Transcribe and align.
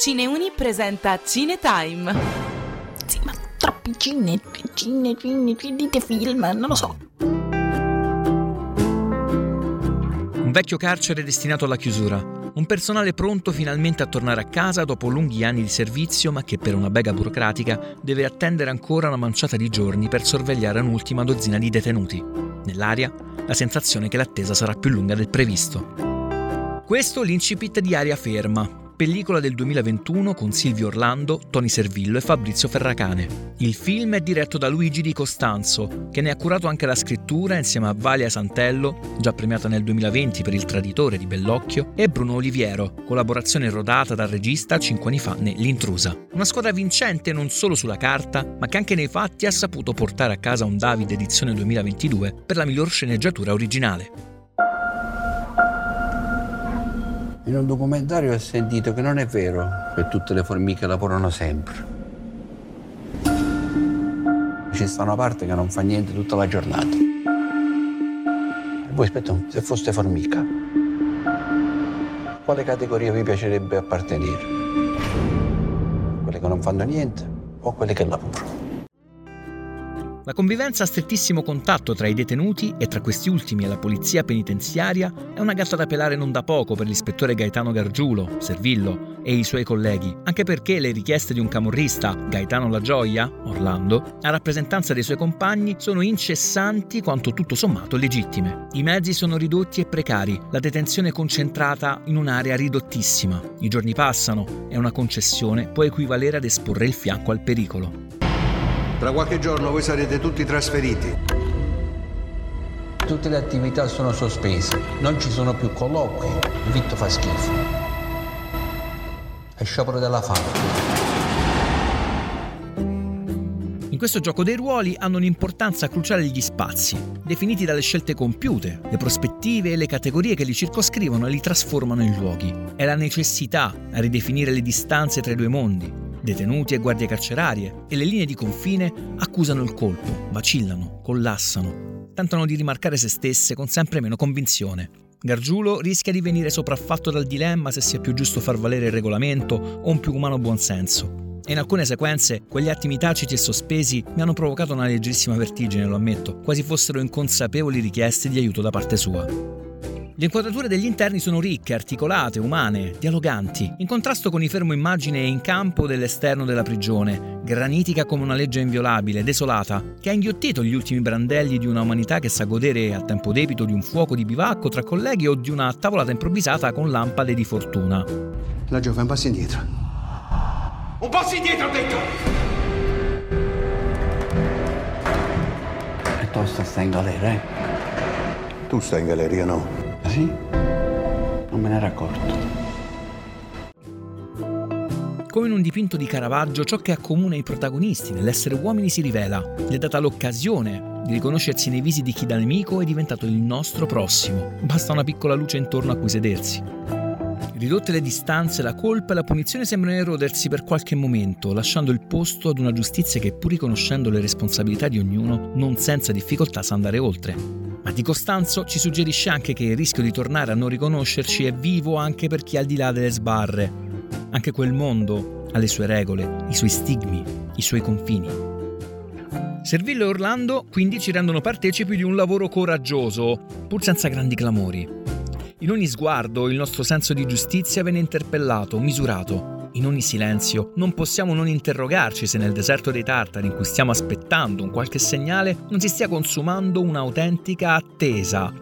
Cineuni 0.00 0.50
presenta 0.56 1.20
Cinetime. 1.22 2.14
Sì, 3.06 3.20
ma 3.22 3.32
troppi 3.58 3.92
cine, 3.98 4.40
cine, 4.72 5.14
cine, 5.18 5.76
dite 5.76 6.00
film, 6.00 6.40
non 6.40 6.68
lo 6.68 6.74
so. 6.74 6.96
Un 10.40 10.50
vecchio 10.52 10.78
carcere 10.78 11.22
destinato 11.22 11.66
alla 11.66 11.76
chiusura. 11.76 12.16
Un 12.54 12.64
personale 12.64 13.12
pronto 13.12 13.52
finalmente 13.52 14.02
a 14.02 14.06
tornare 14.06 14.40
a 14.40 14.44
casa 14.44 14.84
dopo 14.84 15.08
lunghi 15.08 15.44
anni 15.44 15.60
di 15.60 15.68
servizio, 15.68 16.32
ma 16.32 16.42
che 16.44 16.56
per 16.56 16.74
una 16.74 16.88
bega 16.88 17.12
burocratica 17.12 17.94
deve 18.00 18.24
attendere 18.24 18.70
ancora 18.70 19.08
una 19.08 19.16
manciata 19.16 19.58
di 19.58 19.68
giorni 19.68 20.08
per 20.08 20.24
sorvegliare 20.24 20.80
un'ultima 20.80 21.24
dozzina 21.24 21.58
di 21.58 21.68
detenuti. 21.68 22.43
Nell'aria, 22.64 23.12
la 23.46 23.54
sensazione 23.54 24.08
che 24.08 24.16
l'attesa 24.16 24.54
sarà 24.54 24.74
più 24.74 24.90
lunga 24.90 25.14
del 25.14 25.28
previsto. 25.28 26.82
Questo 26.86 27.22
l'incipit 27.22 27.80
di 27.80 27.94
Aria 27.94 28.16
Ferma, 28.16 28.83
pellicola 28.96 29.40
del 29.40 29.54
2021 29.54 30.34
con 30.34 30.52
Silvio 30.52 30.86
Orlando, 30.86 31.40
Tony 31.50 31.68
Servillo 31.68 32.18
e 32.18 32.20
Fabrizio 32.20 32.68
Ferracane. 32.68 33.52
Il 33.58 33.74
film 33.74 34.14
è 34.14 34.20
diretto 34.20 34.58
da 34.58 34.68
Luigi 34.68 35.02
Di 35.02 35.12
Costanzo, 35.12 36.08
che 36.10 36.20
ne 36.20 36.30
ha 36.30 36.36
curato 36.36 36.68
anche 36.68 36.86
la 36.86 36.94
scrittura 36.94 37.56
insieme 37.56 37.88
a 37.88 37.94
Valia 37.96 38.28
Santello, 38.28 39.16
già 39.18 39.32
premiata 39.32 39.68
nel 39.68 39.82
2020 39.82 40.42
per 40.42 40.54
Il 40.54 40.64
traditore 40.64 41.18
di 41.18 41.26
Bellocchio, 41.26 41.92
e 41.96 42.08
Bruno 42.08 42.34
Oliviero, 42.34 42.94
collaborazione 43.06 43.68
rodata 43.70 44.14
dal 44.14 44.28
regista 44.28 44.78
cinque 44.78 45.08
anni 45.08 45.18
fa 45.18 45.34
ne 45.34 45.54
L'intrusa. 45.56 46.16
Una 46.32 46.44
squadra 46.44 46.72
vincente 46.72 47.32
non 47.32 47.50
solo 47.50 47.74
sulla 47.74 47.96
carta, 47.96 48.44
ma 48.58 48.66
che 48.66 48.76
anche 48.76 48.94
nei 48.94 49.08
fatti 49.08 49.46
ha 49.46 49.50
saputo 49.50 49.92
portare 49.92 50.34
a 50.34 50.38
casa 50.38 50.64
un 50.64 50.76
David 50.76 51.10
edizione 51.10 51.52
2022 51.54 52.34
per 52.46 52.56
la 52.56 52.64
miglior 52.64 52.90
sceneggiatura 52.90 53.52
originale. 53.52 54.33
In 57.54 57.60
un 57.60 57.66
documentario 57.68 58.34
ho 58.34 58.38
sentito 58.38 58.92
che 58.92 59.00
non 59.00 59.16
è 59.16 59.26
vero 59.26 59.68
che 59.94 60.08
tutte 60.08 60.34
le 60.34 60.42
formiche 60.42 60.88
lavorano 60.88 61.30
sempre. 61.30 61.72
Ci 64.72 64.88
sta 64.88 65.04
una 65.04 65.14
parte 65.14 65.46
che 65.46 65.54
non 65.54 65.70
fa 65.70 65.82
niente 65.82 66.12
tutta 66.12 66.34
la 66.34 66.48
giornata. 66.48 66.96
E 66.96 68.92
voi 68.92 69.06
aspetta, 69.06 69.36
se 69.46 69.60
foste 69.60 69.92
formica, 69.92 70.44
quale 72.44 72.64
categoria 72.64 73.12
vi 73.12 73.22
piacerebbe 73.22 73.76
appartenere? 73.76 74.42
Quelle 76.24 76.40
che 76.40 76.48
non 76.48 76.60
fanno 76.60 76.82
niente 76.82 77.24
o 77.60 77.72
quelle 77.72 77.92
che 77.92 78.04
lavorano? 78.04 78.63
La 80.26 80.32
convivenza 80.32 80.84
a 80.84 80.86
strettissimo 80.86 81.42
contatto 81.42 81.94
tra 81.94 82.06
i 82.06 82.14
detenuti 82.14 82.74
e 82.78 82.86
tra 82.86 83.02
questi 83.02 83.28
ultimi 83.28 83.64
e 83.64 83.66
la 83.66 83.76
polizia 83.76 84.24
penitenziaria 84.24 85.12
è 85.34 85.40
una 85.40 85.52
gatta 85.52 85.76
da 85.76 85.84
pelare 85.84 86.16
non 86.16 86.32
da 86.32 86.42
poco 86.42 86.74
per 86.74 86.86
l'ispettore 86.86 87.34
Gaetano 87.34 87.72
Gargiulo, 87.72 88.38
Servillo 88.38 89.18
e 89.22 89.34
i 89.34 89.44
suoi 89.44 89.64
colleghi, 89.64 90.16
anche 90.24 90.44
perché 90.44 90.80
le 90.80 90.92
richieste 90.92 91.34
di 91.34 91.40
un 91.40 91.48
camorrista, 91.48 92.14
Gaetano 92.14 92.70
La 92.70 92.80
Gioia, 92.80 93.30
Orlando, 93.44 94.16
a 94.22 94.30
rappresentanza 94.30 94.94
dei 94.94 95.02
suoi 95.02 95.18
compagni 95.18 95.74
sono 95.76 96.00
incessanti 96.00 97.02
quanto 97.02 97.34
tutto 97.34 97.54
sommato 97.54 97.98
legittime. 97.98 98.68
I 98.72 98.82
mezzi 98.82 99.12
sono 99.12 99.36
ridotti 99.36 99.82
e 99.82 99.86
precari, 99.86 100.40
la 100.50 100.58
detenzione 100.58 101.08
è 101.08 101.12
concentrata 101.12 102.00
in 102.06 102.16
un'area 102.16 102.56
ridottissima. 102.56 103.42
I 103.60 103.68
giorni 103.68 103.92
passano 103.92 104.68
e 104.70 104.78
una 104.78 104.90
concessione 104.90 105.68
può 105.68 105.82
equivalere 105.82 106.38
ad 106.38 106.44
esporre 106.44 106.86
il 106.86 106.94
fianco 106.94 107.30
al 107.30 107.42
pericolo. 107.42 108.03
Tra 108.98 109.12
qualche 109.12 109.38
giorno 109.38 109.70
voi 109.70 109.82
sarete 109.82 110.18
tutti 110.18 110.44
trasferiti. 110.44 111.14
Tutte 113.06 113.28
le 113.28 113.36
attività 113.36 113.86
sono 113.86 114.12
sospese, 114.12 114.80
non 115.00 115.20
ci 115.20 115.30
sono 115.30 115.54
più 115.54 115.72
colloqui, 115.72 116.26
il 116.66 116.72
vitto 116.72 116.96
fa 116.96 117.08
schifo. 117.08 117.52
È 119.54 119.64
sciopero 119.64 119.98
della 119.98 120.22
fame. 120.22 121.02
In 123.90 123.98
questo 123.98 124.20
gioco 124.20 124.42
dei 124.42 124.56
ruoli 124.56 124.96
hanno 124.98 125.18
un'importanza 125.18 125.88
cruciale 125.88 126.24
gli 126.24 126.40
spazi, 126.40 126.96
definiti 127.22 127.64
dalle 127.64 127.80
scelte 127.80 128.14
compiute, 128.14 128.80
le 128.90 128.96
prospettive 128.96 129.72
e 129.72 129.76
le 129.76 129.86
categorie 129.86 130.34
che 130.34 130.44
li 130.44 130.54
circoscrivono 130.54 131.26
e 131.26 131.30
li 131.30 131.40
trasformano 131.40 132.02
in 132.02 132.16
luoghi. 132.18 132.52
È 132.74 132.84
la 132.84 132.96
necessità 132.96 133.72
a 133.92 134.00
ridefinire 134.00 134.50
le 134.50 134.62
distanze 134.62 135.20
tra 135.20 135.32
i 135.32 135.36
due 135.36 135.48
mondi, 135.48 136.03
Detenuti 136.24 136.72
e 136.72 136.78
guardie 136.78 137.06
carcerarie 137.06 137.84
e 137.86 137.96
le 137.96 138.06
linee 138.06 138.24
di 138.24 138.34
confine 138.34 138.90
accusano 139.18 139.62
il 139.62 139.74
colpo, 139.74 140.30
vacillano, 140.30 141.02
collassano, 141.02 142.12
tentano 142.14 142.46
di 142.46 142.54
rimarcare 142.54 142.96
se 142.96 143.10
stesse 143.10 143.54
con 143.54 143.68
sempre 143.68 144.00
meno 144.00 144.16
convinzione. 144.16 144.88
Gargiulo 145.20 145.80
rischia 145.80 146.12
di 146.12 146.22
venire 146.22 146.48
sopraffatto 146.48 147.10
dal 147.10 147.26
dilemma 147.26 147.70
se 147.70 147.82
sia 147.82 148.00
più 148.00 148.14
giusto 148.14 148.40
far 148.40 148.56
valere 148.56 148.86
il 148.86 148.92
regolamento 148.92 149.56
o 149.56 149.90
un 149.90 150.00
più 150.00 150.14
umano 150.14 150.38
buonsenso. 150.38 151.40
E 151.44 151.52
in 151.52 151.58
alcune 151.58 151.84
sequenze 151.84 152.40
quegli 152.48 152.70
attimi 152.70 152.96
taciti 152.96 153.34
e 153.34 153.36
sospesi 153.36 154.02
mi 154.14 154.22
hanno 154.22 154.32
provocato 154.32 154.72
una 154.72 154.86
leggerissima 154.86 155.36
vertigine, 155.36 155.84
lo 155.84 155.96
ammetto, 155.96 156.40
quasi 156.40 156.62
fossero 156.62 157.00
inconsapevoli 157.00 157.80
richieste 157.80 158.30
di 158.30 158.38
aiuto 158.38 158.62
da 158.62 158.70
parte 158.70 158.96
sua. 158.96 159.63
Le 160.16 160.26
inquadrature 160.26 160.68
degli 160.68 160.84
interni 160.84 161.18
sono 161.18 161.40
ricche, 161.40 161.74
articolate, 161.74 162.38
umane, 162.38 162.92
dialoganti, 163.00 163.74
in 163.78 163.88
contrasto 163.88 164.30
con 164.30 164.44
i 164.44 164.48
fermo 164.48 164.72
immagine 164.72 165.18
e 165.18 165.26
in 165.26 165.40
campo 165.40 165.88
dell'esterno 165.88 166.44
della 166.44 166.62
prigione, 166.62 167.40
granitica 167.42 168.04
come 168.04 168.22
una 168.22 168.36
legge 168.36 168.60
inviolabile, 168.60 169.24
desolata, 169.24 169.82
che 169.98 170.10
ha 170.10 170.12
inghiottito 170.12 170.62
gli 170.62 170.72
ultimi 170.72 171.00
brandelli 171.00 171.58
di 171.58 171.66
una 171.66 171.80
umanità 171.80 172.20
che 172.20 172.28
sa 172.28 172.44
godere 172.44 172.94
a 172.94 173.02
tempo 173.02 173.32
debito 173.32 173.64
di 173.64 173.72
un 173.72 173.82
fuoco 173.82 174.14
di 174.14 174.24
bivacco 174.24 174.68
tra 174.68 174.84
colleghi 174.84 175.26
o 175.26 175.34
di 175.34 175.50
una 175.50 175.72
tavolata 175.72 176.12
improvvisata 176.12 176.70
con 176.70 176.92
lampade 176.92 177.34
di 177.34 177.42
fortuna. 177.42 178.04
La 178.68 178.78
giovane, 178.78 179.02
un 179.02 179.08
passo 179.08 179.26
indietro. 179.26 179.58
Un 181.00 181.08
passo 181.08 181.34
indietro, 181.34 181.66
ho 181.66 181.72
detto! 181.72 181.96
E 186.20 186.30
tosta 186.30 186.62
sta 186.62 186.82
in 186.82 186.90
galera, 186.90 187.32
eh? 187.32 187.40
Tu 188.68 188.78
stai 188.78 189.00
in 189.00 189.06
galleria, 189.08 189.44
no? 189.44 189.83
Ah, 190.14 190.16
sì? 190.16 190.30
Non 191.50 191.60
me 191.60 191.68
ne 191.68 191.76
ero 191.76 191.86
accorto. 191.86 192.52
Come 195.28 195.46
in 195.48 195.52
un 195.52 195.62
dipinto 195.62 195.96
di 195.96 196.04
Caravaggio, 196.06 196.64
ciò 196.64 196.76
che 196.76 196.92
accomuna 196.92 197.34
i 197.34 197.42
protagonisti 197.42 198.12
nell'essere 198.12 198.54
uomini 198.54 198.88
si 198.88 199.00
rivela. 199.00 199.42
Gli 199.68 199.74
è 199.74 199.78
data 199.78 199.98
l'occasione 199.98 201.02
di 201.04 201.14
riconoscersi 201.14 201.68
nei 201.68 201.80
visi 201.80 202.02
di 202.02 202.12
chi 202.12 202.26
da 202.26 202.36
nemico 202.36 202.80
è 202.80 202.84
diventato 202.84 203.26
il 203.26 203.32
nostro 203.32 203.86
prossimo. 203.86 204.52
Basta 204.60 204.92
una 204.92 205.02
piccola 205.02 205.34
luce 205.34 205.56
intorno 205.56 205.90
a 205.90 205.96
cui 205.96 206.08
sedersi. 206.08 206.93
Ridotte 207.56 207.92
le 207.92 208.00
distanze, 208.00 208.62
la 208.62 208.74
colpa 208.74 209.12
e 209.12 209.14
la 209.14 209.22
punizione 209.22 209.64
sembrano 209.64 209.96
erodersi 209.96 210.48
per 210.48 210.64
qualche 210.64 210.96
momento, 210.96 211.52
lasciando 211.52 211.92
il 211.92 212.04
posto 212.04 212.48
ad 212.48 212.58
una 212.58 212.72
giustizia 212.72 213.20
che, 213.20 213.32
pur 213.32 213.52
riconoscendo 213.52 214.10
le 214.10 214.20
responsabilità 214.20 214.88
di 214.88 214.98
ognuno, 214.98 215.52
non 215.54 215.76
senza 215.76 216.10
difficoltà 216.10 216.62
sa 216.62 216.74
andare 216.74 216.98
oltre. 216.98 217.36
Ma 217.84 217.92
Di 217.92 218.02
Costanzo 218.02 218.64
ci 218.64 218.80
suggerisce 218.80 219.28
anche 219.28 219.52
che 219.52 219.64
il 219.64 219.76
rischio 219.76 220.02
di 220.02 220.10
tornare 220.10 220.50
a 220.50 220.56
non 220.56 220.68
riconoscerci 220.68 221.44
è 221.44 221.52
vivo 221.52 221.94
anche 221.94 222.26
per 222.26 222.42
chi 222.42 222.56
è 222.56 222.58
al 222.58 222.64
di 222.64 222.76
là 222.76 222.90
delle 222.90 223.10
sbarre. 223.10 223.72
Anche 224.30 224.50
quel 224.50 224.72
mondo 224.72 225.46
ha 225.52 225.58
le 225.58 225.68
sue 225.68 225.86
regole, 225.86 226.46
i 226.48 226.54
suoi 226.54 226.70
stigmi, 226.70 227.22
i 227.54 227.62
suoi 227.62 227.82
confini. 227.82 228.28
Servillo 229.62 230.06
e 230.06 230.08
Orlando 230.08 230.66
quindi 230.68 230.98
ci 230.98 231.12
rendono 231.12 231.40
partecipi 231.40 231.94
di 231.94 232.02
un 232.02 232.16
lavoro 232.16 232.48
coraggioso, 232.48 233.46
pur 233.68 233.80
senza 233.80 234.08
grandi 234.08 234.34
clamori. 234.34 235.02
In 235.64 235.70
ogni 235.70 235.86
sguardo 235.86 236.50
il 236.50 236.58
nostro 236.58 236.82
senso 236.82 237.14
di 237.14 237.24
giustizia 237.24 237.82
viene 237.82 237.98
interpellato, 237.98 238.78
misurato 238.78 239.70
in 239.72 239.86
ogni 239.86 240.02
silenzio, 240.02 240.72
non 240.74 240.92
possiamo 240.92 241.32
non 241.32 241.48
interrogarci 241.48 242.26
se 242.26 242.36
nel 242.36 242.52
deserto 242.52 242.90
dei 242.90 243.02
Tartari 243.02 243.46
in 243.46 243.54
cui 243.54 243.64
stiamo 243.64 243.90
aspettando 243.90 244.62
un 244.62 244.70
qualche 244.70 244.98
segnale 244.98 245.56
non 245.70 245.80
si 245.80 245.88
stia 245.88 246.06
consumando 246.06 246.82
un'autentica 246.82 247.72
attesa, 247.72 248.52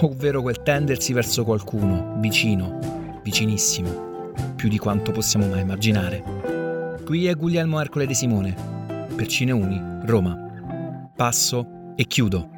ovvero 0.00 0.42
quel 0.42 0.60
tendersi 0.60 1.12
verso 1.12 1.44
qualcuno, 1.44 2.16
vicino, 2.18 3.20
vicinissimo, 3.22 4.32
più 4.56 4.68
di 4.68 4.78
quanto 4.78 5.12
possiamo 5.12 5.46
mai 5.46 5.60
immaginare. 5.60 6.98
Qui 7.04 7.28
è 7.28 7.34
Guglielmo 7.36 7.80
Ercole 7.80 8.08
De 8.08 8.14
Simone, 8.14 9.06
per 9.14 9.28
Cineuni, 9.28 9.80
Roma. 10.02 10.36
Passo 11.14 11.92
e 11.94 12.04
chiudo. 12.06 12.57